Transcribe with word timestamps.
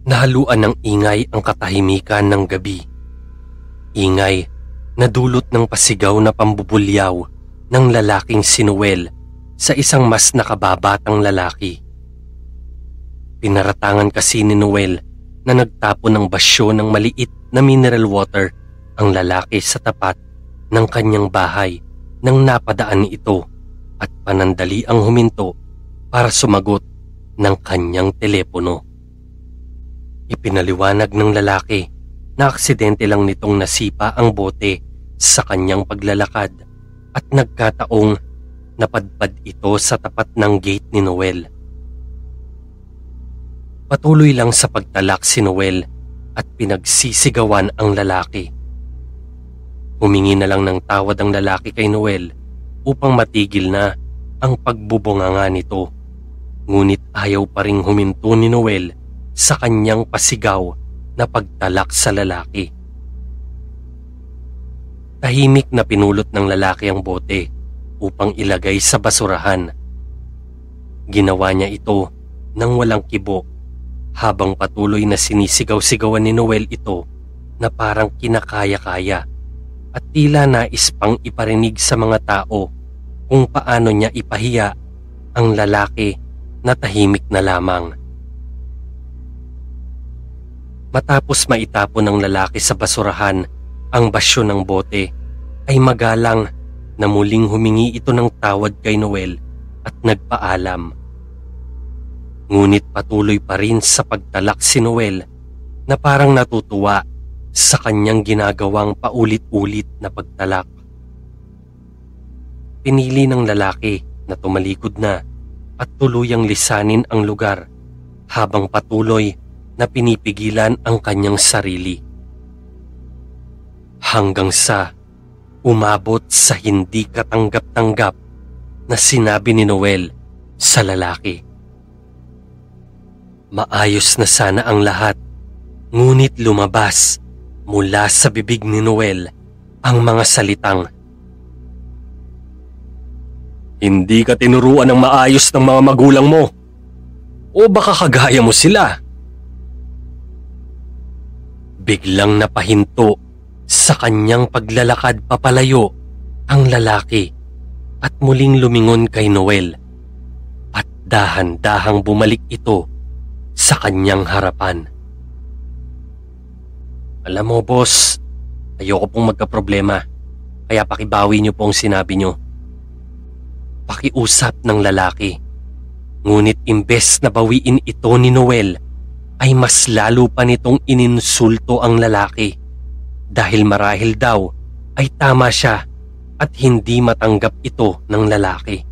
Nahaluan 0.00 0.64
ng 0.64 0.74
ingay 0.80 1.28
ang 1.28 1.44
katahimikan 1.44 2.24
ng 2.24 2.48
gabi. 2.48 2.80
Ingay 3.92 4.48
na 4.96 5.06
dulot 5.12 5.44
ng 5.52 5.68
pasigaw 5.68 6.16
na 6.24 6.32
pambubulyaw 6.32 7.20
ng 7.68 7.84
lalaking 7.92 8.40
si 8.40 8.64
Noel 8.64 9.12
sa 9.60 9.76
isang 9.76 10.08
mas 10.08 10.32
nakababatang 10.32 11.20
lalaki. 11.20 11.84
Pinaratangan 13.44 14.08
kasi 14.08 14.40
ni 14.40 14.56
Noel 14.56 15.04
na 15.44 15.52
nagtapo 15.52 16.08
ng 16.08 16.32
basyo 16.32 16.72
ng 16.72 16.88
maliit 16.88 17.28
na 17.52 17.60
mineral 17.60 18.08
water 18.08 18.48
ang 18.96 19.12
lalaki 19.12 19.60
sa 19.60 19.84
tapat 19.84 20.16
ng 20.72 20.86
kanyang 20.88 21.28
bahay 21.28 21.76
nang 22.24 22.40
napadaan 22.40 23.04
ito 23.04 23.44
at 24.00 24.08
panandali 24.24 24.80
ang 24.88 25.04
huminto 25.04 25.52
para 26.08 26.32
sumagot 26.32 26.80
ng 27.36 27.54
kanyang 27.60 28.16
telepono. 28.16 28.89
Ipinaliwanag 30.30 31.10
ng 31.10 31.30
lalaki 31.42 31.90
na 32.38 32.46
aksidente 32.46 33.02
lang 33.10 33.26
nitong 33.26 33.58
nasipa 33.58 34.14
ang 34.14 34.30
bote 34.30 34.78
sa 35.18 35.42
kanyang 35.42 35.82
paglalakad 35.82 36.54
at 37.10 37.24
nagkataong 37.34 38.14
napadpad 38.78 39.34
ito 39.42 39.74
sa 39.82 39.98
tapat 39.98 40.30
ng 40.38 40.62
gate 40.62 40.86
ni 40.94 41.02
Noel. 41.02 41.50
Patuloy 43.90 44.30
lang 44.30 44.54
sa 44.54 44.70
pagtalak 44.70 45.26
si 45.26 45.42
Noel 45.42 45.82
at 46.38 46.46
pinagsisigawan 46.54 47.74
ang 47.74 47.98
lalaki. 47.98 48.54
Humingi 49.98 50.38
na 50.38 50.46
lang 50.46 50.62
ng 50.62 50.78
tawad 50.86 51.18
ang 51.18 51.34
lalaki 51.34 51.74
kay 51.74 51.90
Noel 51.90 52.30
upang 52.86 53.18
matigil 53.18 53.66
na 53.66 53.98
ang 54.38 54.54
pagbubunganga 54.62 55.50
nito. 55.50 55.90
Ngunit 56.70 57.02
ayaw 57.18 57.50
pa 57.50 57.66
ring 57.66 57.82
huminto 57.82 58.30
ni 58.38 58.46
Noel 58.46 58.99
sa 59.40 59.56
kanyang 59.56 60.04
pasigaw 60.04 60.76
na 61.16 61.24
pagtalak 61.24 61.96
sa 61.96 62.12
lalaki. 62.12 62.68
Tahimik 65.24 65.72
na 65.72 65.80
pinulot 65.80 66.28
ng 66.28 66.44
lalaki 66.44 66.92
ang 66.92 67.00
bote 67.00 67.48
upang 68.04 68.36
ilagay 68.36 68.76
sa 68.76 69.00
basurahan. 69.00 69.72
Ginawa 71.08 71.56
niya 71.56 71.72
ito 71.72 72.12
nang 72.52 72.76
walang 72.76 73.00
kibo 73.08 73.48
habang 74.12 74.52
patuloy 74.52 75.08
na 75.08 75.16
sinisigaw-sigawan 75.16 76.20
ni 76.20 76.36
Noel 76.36 76.68
ito 76.68 77.08
na 77.56 77.72
parang 77.72 78.12
kinakaya-kaya 78.20 79.24
at 79.90 80.04
tila 80.12 80.44
nais 80.44 80.92
pang 80.92 81.16
iparinig 81.24 81.80
sa 81.80 81.96
mga 81.96 82.18
tao 82.28 82.68
kung 83.24 83.48
paano 83.48 83.88
niya 83.88 84.12
ipahiya 84.12 84.68
ang 85.32 85.56
lalaki 85.56 86.16
na 86.60 86.76
tahimik 86.76 87.24
na 87.32 87.40
lamang. 87.40 87.99
Matapos 90.90 91.46
maitapon 91.46 92.02
ng 92.02 92.18
lalaki 92.26 92.58
sa 92.58 92.74
basurahan 92.74 93.46
ang 93.94 94.04
basyo 94.10 94.42
ng 94.42 94.66
bote, 94.66 95.14
ay 95.70 95.78
magalang 95.78 96.50
na 96.98 97.06
muling 97.06 97.46
humingi 97.46 97.94
ito 97.94 98.10
ng 98.10 98.26
tawad 98.42 98.74
kay 98.82 98.98
Noel 98.98 99.38
at 99.86 99.94
nagpaalam. 100.02 100.90
Ngunit 102.50 102.90
patuloy 102.90 103.38
pa 103.38 103.54
rin 103.54 103.78
sa 103.78 104.02
pagtalak 104.02 104.58
si 104.58 104.82
Noel 104.82 105.22
na 105.86 105.94
parang 105.94 106.34
natutuwa 106.34 107.06
sa 107.54 107.78
kanyang 107.78 108.26
ginagawang 108.26 108.98
paulit-ulit 108.98 109.86
na 110.02 110.10
pagtalak. 110.10 110.66
Pinili 112.82 113.30
ng 113.30 113.46
lalaki 113.46 114.02
na 114.26 114.34
tumalikod 114.34 114.98
na 114.98 115.22
at 115.78 115.88
tuluyang 116.02 116.50
lisanin 116.50 117.06
ang 117.14 117.22
lugar 117.22 117.70
habang 118.26 118.66
patuloy 118.66 119.38
na 119.80 119.88
pinipigilan 119.88 120.76
ang 120.84 121.00
kanyang 121.00 121.40
sarili. 121.40 121.96
Hanggang 124.04 124.52
sa 124.52 124.92
umabot 125.64 126.20
sa 126.28 126.52
hindi 126.60 127.08
katanggap-tanggap 127.08 128.14
na 128.92 128.96
sinabi 129.00 129.56
ni 129.56 129.64
Noel 129.64 130.12
sa 130.60 130.84
lalaki. 130.84 131.40
Maayos 133.50 134.20
na 134.20 134.28
sana 134.28 134.68
ang 134.68 134.84
lahat, 134.84 135.16
ngunit 135.96 136.36
lumabas 136.36 137.16
mula 137.64 138.04
sa 138.12 138.28
bibig 138.28 138.60
ni 138.68 138.84
Noel 138.84 139.32
ang 139.80 140.04
mga 140.04 140.24
salitang 140.28 140.92
Hindi 143.80 144.20
ka 144.28 144.36
tinuruan 144.36 144.92
ng 144.92 145.00
maayos 145.00 145.48
ng 145.56 145.64
mga 145.64 145.80
magulang 145.80 146.28
mo. 146.28 146.52
O 147.56 147.64
baka 147.64 147.96
kagaya 147.96 148.44
mo 148.44 148.52
sila. 148.52 149.00
Biglang 151.90 152.38
napahinto 152.38 153.18
sa 153.66 153.98
kanyang 153.98 154.46
paglalakad 154.46 155.26
papalayo 155.26 155.90
ang 156.46 156.70
lalaki 156.70 157.34
at 157.98 158.14
muling 158.22 158.62
lumingon 158.62 159.10
kay 159.10 159.26
Noel 159.26 159.74
at 160.70 160.86
dahan-dahang 161.10 162.06
bumalik 162.06 162.46
ito 162.46 162.86
sa 163.58 163.74
kanyang 163.82 164.22
harapan. 164.22 164.86
Alam 167.26 167.50
mo 167.50 167.58
boss, 167.58 168.22
ayoko 168.78 169.10
pong 169.10 169.34
magka-problema 169.34 169.98
kaya 170.70 170.86
pakibawi 170.86 171.42
niyo 171.42 171.58
pong 171.58 171.74
sinabi 171.74 172.22
niyo. 172.22 172.38
Pakiusap 173.90 174.62
ng 174.62 174.78
lalaki. 174.78 175.42
Ngunit 176.22 176.62
imbes 176.70 177.18
na 177.18 177.34
bawiin 177.34 177.82
ito 177.82 178.14
ni 178.14 178.30
Noel, 178.30 178.78
ay 179.40 179.56
mas 179.56 179.88
lalo 179.88 180.28
pa 180.28 180.44
nitong 180.44 180.84
ininsulto 180.84 181.80
ang 181.80 181.96
lalaki 181.96 182.52
dahil 183.24 183.64
marahil 183.64 184.20
daw 184.20 184.52
ay 185.00 185.08
tama 185.16 185.48
siya 185.48 185.80
at 186.36 186.50
hindi 186.60 187.00
matanggap 187.00 187.56
ito 187.64 188.04
ng 188.04 188.22
lalaki. 188.28 188.84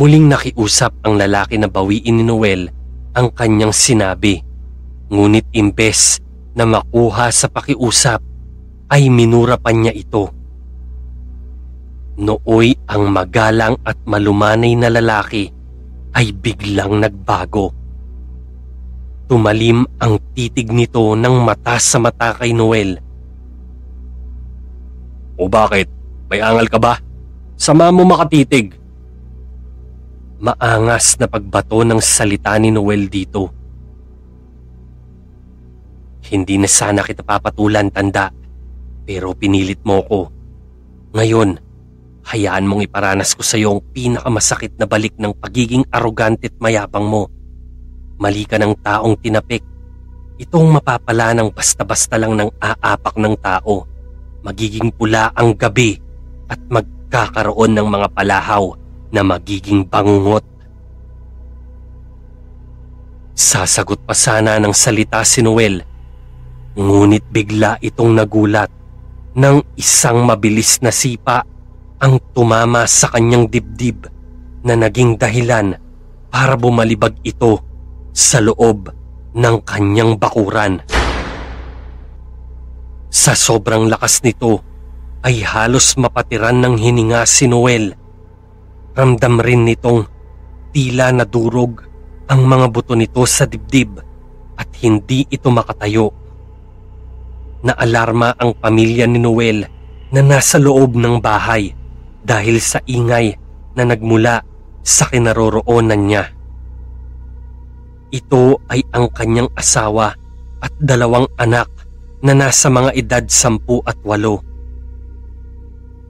Muling 0.00 0.26
nakiusap 0.26 1.04
ang 1.04 1.20
lalaki 1.20 1.60
na 1.60 1.68
bawiin 1.68 2.16
ni 2.18 2.24
Noel 2.24 2.72
ang 3.12 3.30
kanyang 3.30 3.70
sinabi 3.70 4.40
ngunit 5.12 5.52
imbes 5.52 6.24
na 6.56 6.64
makuha 6.64 7.28
sa 7.28 7.52
pakiusap 7.52 8.24
ay 8.88 9.12
minura 9.12 9.60
pa 9.60 9.76
niya 9.76 9.92
ito. 9.92 10.32
Nooy 12.16 12.78
ang 12.88 13.12
magalang 13.12 13.76
at 13.84 13.98
malumanay 14.08 14.72
na 14.78 14.88
lalaki 14.88 15.50
ay 16.14 16.30
biglang 16.32 17.02
nagbago 17.02 17.83
Tumalim 19.24 19.88
ang 19.96 20.20
titig 20.36 20.68
nito 20.68 21.16
ng 21.16 21.36
mata 21.40 21.80
sa 21.80 21.96
mata 21.96 22.36
kay 22.36 22.52
Noel. 22.52 23.00
O 25.40 25.48
bakit? 25.48 25.88
May 26.28 26.44
angal 26.44 26.68
ka 26.68 26.76
ba? 26.76 26.94
Sama 27.56 27.88
mo 27.88 28.04
makatitig. 28.04 28.76
Maangas 30.44 31.16
na 31.16 31.24
pagbato 31.24 31.80
ng 31.80 31.98
salita 32.04 32.52
ni 32.60 32.68
Noel 32.68 33.08
dito. 33.08 33.48
Hindi 36.24 36.60
na 36.60 36.68
sana 36.68 37.00
kita 37.00 37.24
papatulan 37.24 37.88
tanda, 37.88 38.28
pero 39.08 39.32
pinilit 39.32 39.80
mo 39.88 40.04
ko. 40.04 40.20
Ngayon, 41.16 41.56
hayaan 42.28 42.64
mong 42.68 42.84
iparanas 42.84 43.36
ko 43.36 43.44
sa 43.44 43.56
iyo 43.60 43.76
ang 43.76 43.82
pinakamasakit 43.92 44.76
na 44.80 44.88
balik 44.88 45.16
ng 45.16 45.32
pagiging 45.36 45.84
arrogante 45.92 46.48
at 46.48 46.56
mayabang 46.60 47.08
mo. 47.08 47.28
Mali 48.14 48.46
ka 48.46 48.60
ng 48.62 48.78
taong 48.78 49.18
tinapik. 49.18 49.66
Itong 50.38 50.70
mapapala 50.70 51.34
ng 51.34 51.50
basta-basta 51.50 52.14
lang 52.18 52.38
ng 52.38 52.50
aapak 52.62 53.18
ng 53.18 53.34
tao. 53.38 53.86
Magiging 54.46 54.94
pula 54.94 55.34
ang 55.34 55.54
gabi 55.54 55.98
at 56.46 56.60
magkakaroon 56.70 57.74
ng 57.74 57.86
mga 57.90 58.08
palahaw 58.14 58.74
na 59.10 59.22
magiging 59.26 59.86
bangungot. 59.86 60.42
Sasagot 63.34 63.98
pa 64.06 64.14
sana 64.14 64.62
ng 64.62 64.70
salita 64.70 65.22
si 65.26 65.42
Noel, 65.42 65.82
ngunit 66.78 67.26
bigla 67.34 67.82
itong 67.82 68.14
nagulat 68.14 68.70
nang 69.34 69.66
isang 69.74 70.22
mabilis 70.22 70.78
na 70.78 70.94
sipa 70.94 71.42
ang 71.98 72.22
tumama 72.30 72.86
sa 72.86 73.10
kanyang 73.10 73.50
dibdib 73.50 74.06
na 74.62 74.78
naging 74.78 75.18
dahilan 75.18 75.74
para 76.30 76.54
bumalibag 76.54 77.18
ito 77.26 77.73
sa 78.14 78.38
loob 78.38 78.94
ng 79.34 79.56
kanyang 79.66 80.14
bakuran. 80.14 80.78
Sa 83.10 83.34
sobrang 83.34 83.90
lakas 83.90 84.22
nito 84.22 84.62
ay 85.26 85.42
halos 85.42 85.98
mapatiran 85.98 86.62
ng 86.62 86.74
hininga 86.78 87.26
si 87.26 87.50
Noel. 87.50 87.98
Ramdam 88.94 89.42
rin 89.42 89.66
nitong 89.66 90.06
tila 90.70 91.10
nadurog 91.10 91.82
ang 92.30 92.46
mga 92.46 92.66
buto 92.70 92.94
nito 92.94 93.26
sa 93.26 93.50
dibdib 93.50 93.98
at 94.54 94.70
hindi 94.82 95.26
ito 95.26 95.50
makatayo. 95.50 96.14
Naalarma 97.66 98.38
ang 98.38 98.54
pamilya 98.54 99.10
ni 99.10 99.18
Noel 99.18 99.66
na 100.14 100.20
nasa 100.22 100.62
loob 100.62 100.94
ng 100.94 101.18
bahay 101.18 101.74
dahil 102.22 102.62
sa 102.62 102.78
ingay 102.86 103.34
na 103.74 103.82
nagmula 103.82 104.46
sa 104.84 105.10
kinaroroonan 105.10 106.02
niya. 106.06 106.33
Ito 108.14 108.62
ay 108.70 108.86
ang 108.94 109.10
kanyang 109.10 109.50
asawa 109.58 110.14
at 110.62 110.70
dalawang 110.78 111.26
anak 111.34 111.66
na 112.22 112.30
nasa 112.30 112.70
mga 112.70 112.94
edad 112.94 113.24
sampu 113.26 113.82
at 113.82 113.98
walo. 114.06 114.38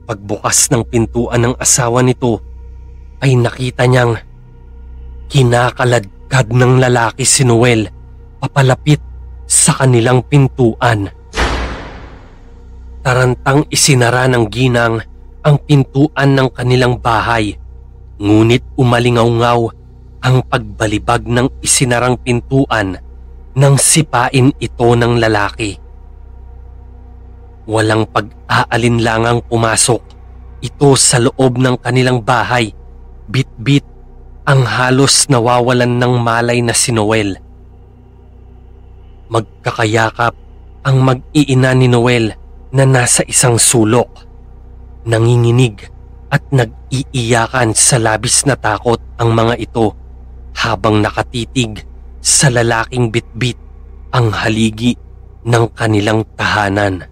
Pagbukas 0.05 0.69
ng 0.69 0.85
pintuan 0.85 1.41
ng 1.49 1.55
asawa 1.57 2.05
nito 2.05 2.45
ay 3.25 3.33
nakita 3.33 3.89
niyang 3.89 4.21
kinakaladkad 5.33 6.53
ng 6.53 6.77
lalaki 6.77 7.25
si 7.25 7.41
Noel 7.41 7.89
papalapit 8.37 9.01
sa 9.49 9.73
kanilang 9.73 10.21
pintuan. 10.29 11.09
Tarantang 13.01 13.65
isinara 13.73 14.29
ng 14.29 14.45
ginang 14.53 15.01
ang 15.41 15.57
pintuan 15.57 16.37
ng 16.37 16.53
kanilang 16.53 17.01
bahay 17.01 17.57
ngunit 18.21 18.61
umalingaw-ngaw 18.77 19.73
ang 20.25 20.41
pagbalibag 20.41 21.29
ng 21.29 21.61
isinarang 21.61 22.17
pintuan 22.17 22.97
nang 23.53 23.77
sipain 23.77 24.49
ito 24.57 24.89
ng 24.97 25.21
lalaki. 25.21 25.77
Walang 27.69 28.09
pag-aalinlangang 28.09 29.45
pumasok 29.45 30.01
ito 30.65 30.97
sa 30.97 31.21
loob 31.21 31.61
ng 31.61 31.77
kanilang 31.77 32.25
bahay. 32.25 32.73
Bit-bit 33.29 33.85
ang 34.49 34.65
halos 34.65 35.29
nawawalan 35.29 36.01
ng 36.01 36.13
malay 36.17 36.65
na 36.65 36.73
si 36.73 36.89
Noel. 36.89 37.37
Magkakayakap 39.29 40.33
ang 40.85 40.97
mag-iina 41.05 41.77
ni 41.77 41.85
Noel 41.85 42.33
na 42.73 42.85
nasa 42.85 43.21
isang 43.29 43.61
sulok. 43.61 44.25
Nanginginig 45.05 45.85
at 46.33 46.41
nag-iiyakan 46.49 47.77
sa 47.77 48.01
labis 48.01 48.41
na 48.49 48.57
takot 48.57 48.97
ang 49.21 49.29
mga 49.37 49.61
ito 49.61 50.04
habang 50.55 51.03
nakatitig 51.03 51.83
sa 52.23 52.49
lalaking 52.49 53.11
bitbit 53.11 53.59
ang 54.15 54.31
haligi 54.31 54.95
ng 55.45 55.65
kanilang 55.75 56.25
tahanan. 56.33 57.05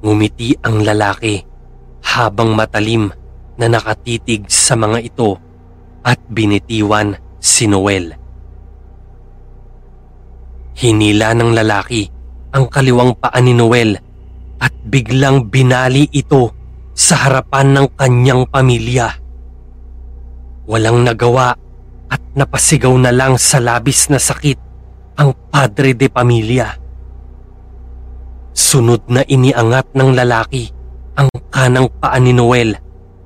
Ngumiti 0.00 0.56
ang 0.64 0.80
lalaki 0.80 1.42
habang 2.04 2.56
matalim 2.56 3.12
na 3.60 3.66
nakatitig 3.68 4.48
sa 4.48 4.78
mga 4.78 4.98
ito 5.04 5.36
at 6.00 6.16
binitiwan 6.32 7.16
si 7.36 7.68
Noel. 7.68 8.16
Hinila 10.80 11.36
ng 11.36 11.52
lalaki 11.52 12.08
ang 12.56 12.72
kaliwang 12.72 13.20
paa 13.20 13.36
ni 13.44 13.52
Noel 13.52 14.00
at 14.60 14.72
biglang 14.88 15.52
binali 15.52 16.08
ito 16.08 16.56
sa 16.96 17.28
harapan 17.28 17.76
ng 17.76 17.86
kanyang 17.96 18.48
pamilya. 18.48 19.08
Walang 20.70 21.02
nagawa 21.02 21.58
at 22.06 22.22
napasigaw 22.38 22.94
na 22.94 23.10
lang 23.10 23.34
sa 23.42 23.58
labis 23.58 24.06
na 24.06 24.22
sakit 24.22 24.54
ang 25.18 25.34
padre 25.50 25.98
de 25.98 26.06
pamilya. 26.06 26.78
Sunod 28.54 29.10
na 29.10 29.26
iniangat 29.26 29.90
ng 29.98 30.14
lalaki 30.14 30.70
ang 31.18 31.26
kanang 31.50 31.90
paa 31.90 32.14
ni 32.22 32.30
Noel 32.30 32.78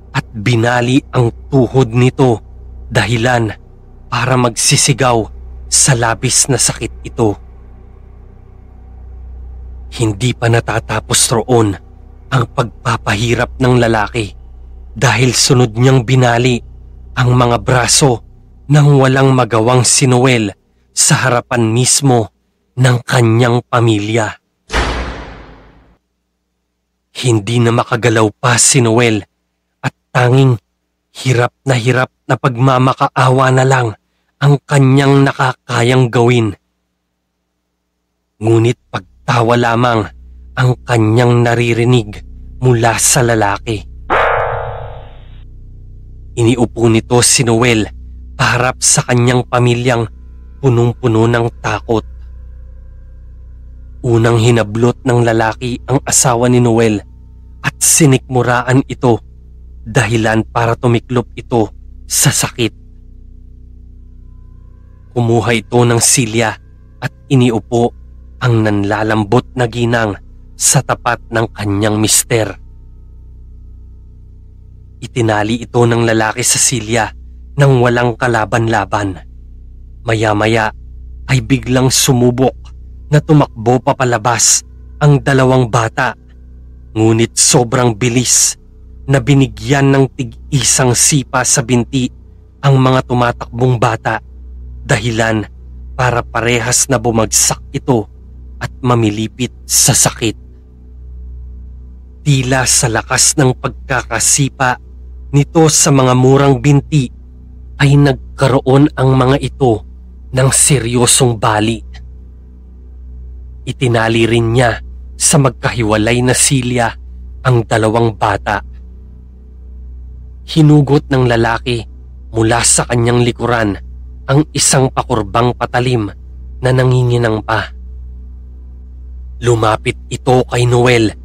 at 0.09 0.25
binali 0.33 1.05
ang 1.13 1.29
tuhod 1.53 1.93
nito 1.93 2.41
dahilan 2.89 3.53
para 4.09 4.41
magsisigaw 4.41 5.29
sa 5.69 5.93
labis 5.93 6.49
na 6.49 6.57
sakit 6.57 6.93
ito. 7.05 7.37
Hindi 9.93 10.33
pa 10.33 10.49
natatapos 10.49 11.21
roon 11.29 11.77
ang 12.33 12.43
pagpapahirap 12.57 13.61
ng 13.61 13.75
lalaki 13.85 14.33
dahil 14.97 15.29
sunod 15.29 15.77
niyang 15.77 16.01
binali 16.01 16.57
ang 17.15 17.31
mga 17.31 17.63
braso 17.63 18.21
nang 18.67 18.99
walang 18.99 19.31
magawang 19.31 19.87
si 19.87 20.05
Noel 20.05 20.51
sa 20.91 21.27
harapan 21.27 21.71
mismo 21.71 22.31
ng 22.75 22.99
kanyang 23.07 23.63
pamilya. 23.63 24.35
Hindi 27.15 27.63
na 27.63 27.71
makagalaw 27.71 28.27
pa 28.35 28.59
si 28.59 28.83
Noel 28.83 29.23
at 29.79 29.95
tanging 30.11 30.59
hirap 31.15 31.55
na 31.63 31.79
hirap 31.79 32.11
na 32.27 32.35
pagmamakaawa 32.35 33.47
na 33.55 33.63
lang 33.63 33.87
ang 34.43 34.59
kanyang 34.67 35.23
nakakayang 35.23 36.11
gawin. 36.11 36.51
Ngunit 38.43 38.75
pagtawa 38.91 39.55
lamang 39.55 40.11
ang 40.59 40.71
kanyang 40.83 41.47
naririnig 41.47 42.19
mula 42.59 42.99
sa 42.99 43.23
lalaki. 43.23 43.94
Iniupo 46.35 46.91
nito 46.91 47.23
si 47.23 47.47
Noel 47.47 47.87
paharap 48.35 48.83
sa 48.83 49.07
kanyang 49.07 49.47
pamilyang 49.47 50.03
punong-puno 50.59 51.31
ng 51.31 51.47
takot. 51.63 52.03
Unang 54.03 54.43
hinablot 54.43 54.99
ng 55.07 55.23
lalaki 55.23 55.79
ang 55.87 56.03
asawa 56.03 56.51
ni 56.51 56.59
Noel 56.59 56.99
at 57.63 57.79
sinikmuraan 57.79 58.83
ito 58.91 59.23
dahilan 59.87 60.43
para 60.51 60.75
tumiklop 60.75 61.31
ito 61.39 61.71
sa 62.03 62.35
sakit. 62.35 62.75
Kumuha 65.15 65.55
ito 65.55 65.79
ng 65.87 66.03
silya 66.03 66.51
at 66.99 67.15
iniupo 67.31 67.95
ang 68.43 68.59
nanlalambot 68.59 69.55
na 69.55 69.71
ginang 69.71 70.19
sa 70.59 70.83
tapat 70.83 71.23
ng 71.31 71.47
kanyang 71.55 71.95
mister. 71.95 72.64
Itinali 75.01 75.67
ito 75.67 75.83
ng 75.83 76.07
lalaki 76.07 76.41
sa 76.41 76.59
silya 76.59 77.05
nang 77.55 77.79
walang 77.83 78.15
kalaban-laban. 78.15 79.19
Maya-maya 80.05 80.71
ay 81.27 81.41
biglang 81.41 81.89
sumubok 81.89 82.55
na 83.09 83.19
tumakbo 83.19 83.81
papalabas 83.81 84.61
ang 85.01 85.19
dalawang 85.19 85.67
bata. 85.67 86.13
Ngunit 86.95 87.35
sobrang 87.35 87.91
bilis 87.95 88.55
na 89.05 89.19
binigyan 89.19 89.91
ng 89.91 90.05
tig-isang 90.15 90.95
sipa 90.95 91.43
sa 91.43 91.61
binti 91.61 92.07
ang 92.63 92.79
mga 92.79 93.05
tumatakbong 93.05 93.77
bata 93.77 94.23
dahilan 94.85 95.45
para 95.93 96.21
parehas 96.21 96.87
na 96.89 96.97
bumagsak 96.97 97.61
ito 97.73 98.07
at 98.61 98.71
mamilipit 98.81 99.51
sa 99.65 99.93
sakit. 99.93 100.44
Tila 102.25 102.65
sa 102.65 102.89
lakas 102.89 103.37
ng 103.37 103.53
pagkakasipa 103.53 104.81
nito 105.29 105.69
sa 105.69 105.93
mga 105.93 106.17
murang 106.17 106.57
binti 106.57 107.05
ay 107.77 107.93
nagkaroon 108.01 108.89
ang 108.97 109.13
mga 109.13 109.37
ito 109.45 109.85
ng 110.33 110.49
seryosong 110.49 111.37
bali. 111.37 111.85
Itinali 113.61 114.25
rin 114.25 114.57
niya 114.57 114.73
sa 115.13 115.37
magkahiwalay 115.37 116.25
na 116.25 116.33
silya 116.33 116.89
ang 117.45 117.61
dalawang 117.61 118.17
bata. 118.17 118.65
Hinugot 120.49 121.05
ng 121.13 121.29
lalaki 121.29 121.85
mula 122.33 122.65
sa 122.65 122.89
kanyang 122.89 123.21
likuran 123.21 123.77
ang 124.25 124.41
isang 124.49 124.89
pakurbang 124.89 125.53
patalim 125.53 126.09
na 126.57 126.73
nanginginang 126.73 127.45
pa. 127.45 127.69
Lumapit 129.45 130.09
ito 130.09 130.41
kay 130.49 130.65
Noel 130.65 131.24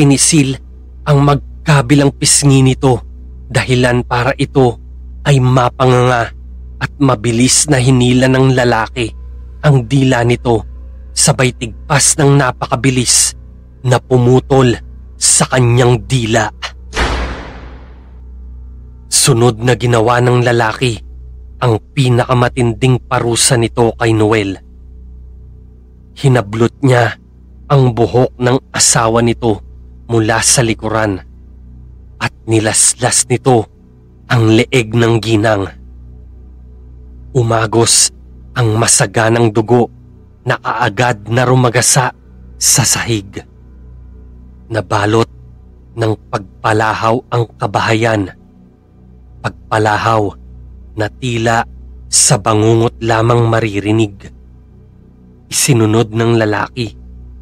pinisil 0.00 0.56
ang 1.04 1.20
magkabilang 1.20 2.08
pisngi 2.16 2.64
nito 2.64 3.04
dahilan 3.52 4.00
para 4.00 4.32
ito 4.40 4.80
ay 5.28 5.36
mapanganga 5.44 6.32
at 6.80 6.92
mabilis 6.96 7.68
na 7.68 7.76
hinila 7.76 8.24
ng 8.32 8.56
lalaki 8.56 9.12
ang 9.60 9.84
dila 9.84 10.24
nito 10.24 10.64
sabay 11.12 11.52
tigpas 11.52 12.16
ng 12.16 12.32
napakabilis 12.32 13.36
na 13.84 14.00
pumutol 14.00 14.72
sa 15.20 15.44
kanyang 15.52 16.00
dila. 16.08 16.48
Sunod 19.12 19.60
na 19.60 19.76
ginawa 19.76 20.24
ng 20.24 20.40
lalaki 20.40 20.96
ang 21.60 21.76
pinakamatinding 21.92 23.04
parusa 23.04 23.60
nito 23.60 23.92
kay 24.00 24.16
Noel. 24.16 24.56
Hinablot 26.16 26.80
niya 26.80 27.20
ang 27.68 27.92
buhok 27.92 28.40
ng 28.40 28.56
asawa 28.72 29.20
nito 29.20 29.69
mula 30.10 30.42
sa 30.42 30.66
likuran 30.66 31.22
at 32.18 32.34
nilaslas 32.50 33.30
nito 33.30 33.62
ang 34.26 34.50
leeg 34.50 34.90
ng 34.90 35.22
ginang. 35.22 35.70
Umagos 37.30 38.10
ang 38.58 38.74
masaganang 38.74 39.54
dugo 39.54 39.86
na 40.42 40.58
kaagad 40.58 41.30
na 41.30 41.46
rumagasa 41.46 42.10
sa 42.58 42.82
sahig. 42.82 43.38
Nabalot 44.66 45.30
ng 45.94 46.12
pagpalahaw 46.26 47.22
ang 47.30 47.46
kabahayan. 47.54 48.34
Pagpalahaw 49.40 50.34
na 50.98 51.06
tila 51.06 51.62
sa 52.10 52.34
bangungot 52.34 52.98
lamang 52.98 53.46
maririnig. 53.46 54.26
Isinunod 55.46 56.10
ng 56.10 56.34
lalaki 56.34 56.98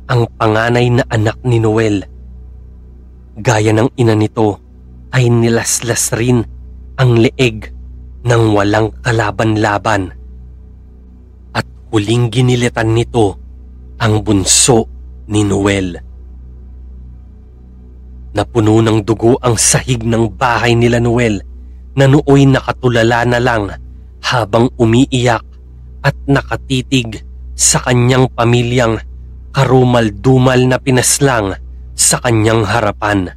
ang 0.09 0.29
panganay 0.37 0.89
na 0.93 1.05
anak 1.09 1.41
ni 1.45 1.61
Noel. 1.61 2.18
Gaya 3.39 3.71
ng 3.71 3.95
ina 3.95 4.19
nito 4.19 4.59
ay 5.15 5.31
nilaslas 5.31 6.11
rin 6.19 6.43
ang 6.99 7.15
leeg 7.15 7.71
nang 8.27 8.51
walang 8.51 8.91
kalaban-laban. 8.99 10.11
At 11.55 11.63
huling 11.95 12.35
ginilitan 12.35 12.99
nito 12.99 13.39
ang 14.03 14.27
bunso 14.27 14.91
ni 15.31 15.47
Noel. 15.47 16.03
Napuno 18.35 18.83
ng 18.83 19.07
dugo 19.07 19.39
ang 19.39 19.55
sahig 19.55 20.03
ng 20.03 20.35
bahay 20.35 20.75
nila 20.75 20.99
Noel 20.99 21.39
na 21.95 22.11
nooy 22.11 22.43
nakatulala 22.43 23.23
na 23.23 23.39
lang 23.39 23.71
habang 24.19 24.67
umiiyak 24.83 25.47
at 26.03 26.15
nakatitig 26.27 27.23
sa 27.55 27.87
kanyang 27.87 28.27
pamilyang 28.35 28.99
karumal-dumal 29.55 30.59
na 30.67 30.79
pinaslang 30.83 31.55
sa 31.99 32.23
kanyang 32.23 32.63
harapan. 32.63 33.35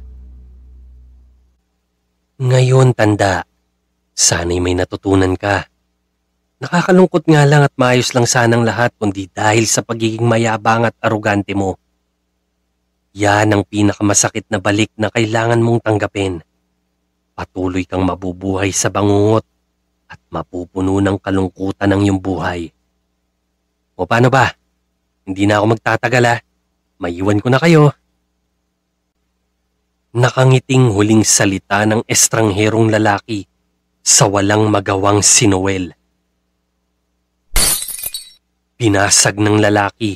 Ngayon 2.38 2.94
tanda, 2.94 3.42
sana'y 4.14 4.62
may 4.62 4.78
natutunan 4.78 5.34
ka. 5.34 5.66
Nakakalungkot 6.62 7.26
nga 7.26 7.42
lang 7.42 7.66
at 7.66 7.74
maayos 7.74 8.14
lang 8.14 8.22
sanang 8.22 8.62
lahat 8.62 8.94
kundi 8.94 9.26
dahil 9.34 9.66
sa 9.66 9.82
pagiging 9.82 10.22
mayabang 10.22 10.86
at 10.86 10.94
arugante 11.02 11.58
mo. 11.58 11.74
Yan 13.18 13.50
ang 13.50 13.66
pinakamasakit 13.66 14.46
na 14.46 14.62
balik 14.62 14.94
na 14.94 15.10
kailangan 15.10 15.58
mong 15.58 15.82
tanggapin. 15.82 16.38
Patuloy 17.34 17.82
kang 17.82 18.06
mabubuhay 18.06 18.70
sa 18.70 18.94
bangungot 18.94 19.42
at 20.06 20.22
mapupuno 20.30 21.02
ng 21.02 21.18
kalungkutan 21.18 21.90
ng 21.90 22.00
iyong 22.06 22.20
buhay. 22.22 22.70
O 23.98 24.06
paano 24.06 24.30
ba? 24.30 24.54
Hindi 25.26 25.50
na 25.50 25.58
ako 25.58 25.76
magtatagal 25.76 26.24
ah. 26.30 26.38
Maiwan 27.02 27.42
ko 27.42 27.50
na 27.50 27.58
kayo. 27.58 28.01
Nakangiting 30.12 30.92
huling 30.92 31.24
salita 31.24 31.88
ng 31.88 32.04
estrangherong 32.04 32.92
lalaki 32.92 33.48
sa 34.04 34.28
walang 34.28 34.68
magawang 34.68 35.24
si 35.24 35.48
Noel. 35.48 35.96
Pinasag 38.76 39.40
ng 39.40 39.56
lalaki 39.56 40.12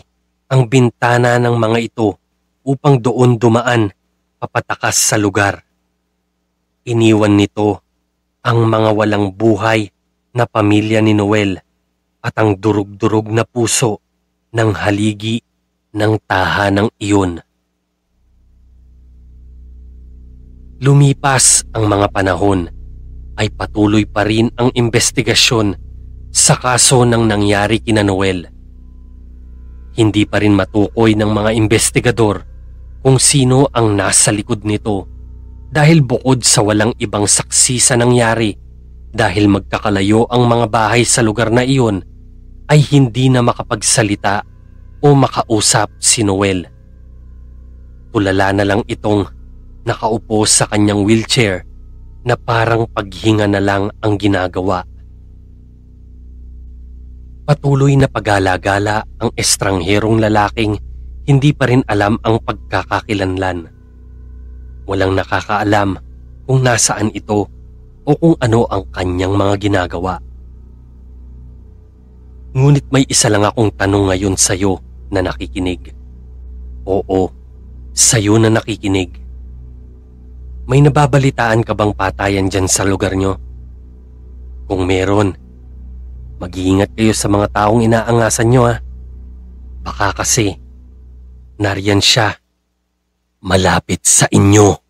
ang 0.52 0.68
bintana 0.68 1.40
ng 1.40 1.56
mga 1.56 1.78
ito 1.80 2.12
upang 2.60 3.00
doon 3.00 3.40
dumaan 3.40 3.88
papatakas 4.36 5.00
sa 5.00 5.16
lugar. 5.16 5.64
Iniwan 6.84 7.32
nito 7.32 7.80
ang 8.44 8.68
mga 8.68 8.92
walang 8.92 9.32
buhay 9.32 9.88
na 10.36 10.44
pamilya 10.44 11.00
ni 11.00 11.16
Noel 11.16 11.56
at 12.20 12.36
ang 12.36 12.52
durug-durug 12.52 13.32
na 13.32 13.48
puso 13.48 14.04
ng 14.52 14.76
haligi 14.76 15.40
ng 15.96 16.20
tahanang 16.28 16.92
iyon. 17.00 17.45
Lumipas 20.76 21.64
ang 21.72 21.88
mga 21.88 22.12
panahon 22.12 22.68
ay 23.40 23.48
patuloy 23.48 24.04
pa 24.04 24.28
rin 24.28 24.52
ang 24.60 24.68
investigasyon 24.76 25.72
sa 26.28 26.60
kaso 26.60 27.00
ng 27.08 27.24
nangyari 27.24 27.80
kina 27.80 28.04
Noel. 28.04 28.44
Hindi 29.96 30.28
pa 30.28 30.36
rin 30.36 30.52
matukoy 30.52 31.16
ng 31.16 31.32
mga 31.32 31.56
investigador 31.56 32.44
kung 33.00 33.16
sino 33.16 33.72
ang 33.72 33.96
nasa 33.96 34.28
likod 34.28 34.68
nito 34.68 35.08
dahil 35.72 36.04
bukod 36.04 36.44
sa 36.44 36.60
walang 36.60 36.92
ibang 37.00 37.24
saksi 37.24 37.80
sa 37.80 37.96
nangyari 37.96 38.52
dahil 39.16 39.48
magkakalayo 39.48 40.28
ang 40.28 40.44
mga 40.44 40.68
bahay 40.68 41.08
sa 41.08 41.24
lugar 41.24 41.48
na 41.48 41.64
iyon 41.64 42.04
ay 42.68 42.84
hindi 42.84 43.32
na 43.32 43.40
makapagsalita 43.40 44.44
o 45.00 45.08
makausap 45.16 45.88
si 45.96 46.20
Noel. 46.20 46.68
Tulala 48.12 48.52
na 48.52 48.64
lang 48.68 48.84
itong 48.84 49.35
nakaupo 49.86 50.42
sa 50.44 50.66
kanyang 50.66 51.06
wheelchair 51.06 51.62
na 52.26 52.34
parang 52.34 52.90
paghinga 52.90 53.46
na 53.46 53.62
lang 53.62 53.94
ang 54.02 54.18
ginagawa. 54.18 54.82
Patuloy 57.46 57.94
na 57.94 58.10
pagala-gala 58.10 59.06
ang 59.22 59.30
estrangherong 59.38 60.18
lalaking 60.18 60.82
hindi 61.30 61.54
pa 61.54 61.70
rin 61.70 61.86
alam 61.86 62.18
ang 62.26 62.42
pagkakakilanlan. 62.42 63.70
Walang 64.90 65.14
nakakaalam 65.14 65.94
kung 66.46 66.62
nasaan 66.66 67.14
ito 67.14 67.46
o 68.06 68.10
kung 68.18 68.34
ano 68.42 68.66
ang 68.66 68.86
kanyang 68.90 69.34
mga 69.38 69.54
ginagawa. 69.62 70.18
Ngunit 72.54 72.86
may 72.90 73.06
isa 73.06 73.30
lang 73.30 73.46
akong 73.46 73.70
tanong 73.74 74.10
ngayon 74.10 74.34
sa'yo 74.34 74.82
na 75.14 75.22
nakikinig. 75.22 75.94
Oo, 76.86 77.30
sa'yo 77.94 78.38
na 78.42 78.50
nakikinig. 78.50 79.25
May 80.66 80.82
nababalitaan 80.82 81.62
ka 81.62 81.78
bang 81.78 81.94
patayan 81.94 82.50
dyan 82.50 82.66
sa 82.66 82.82
lugar 82.82 83.14
nyo? 83.14 83.38
Kung 84.66 84.82
meron, 84.82 85.30
mag-iingat 86.42 86.90
kayo 86.98 87.14
sa 87.14 87.30
mga 87.30 87.54
taong 87.54 87.86
inaangasan 87.86 88.50
nyo 88.50 88.62
ha. 88.66 88.82
Baka 89.86 90.10
kasi, 90.22 90.58
nariyan 91.62 92.02
siya, 92.02 92.34
malapit 93.46 94.02
sa 94.02 94.26
inyo. 94.26 94.85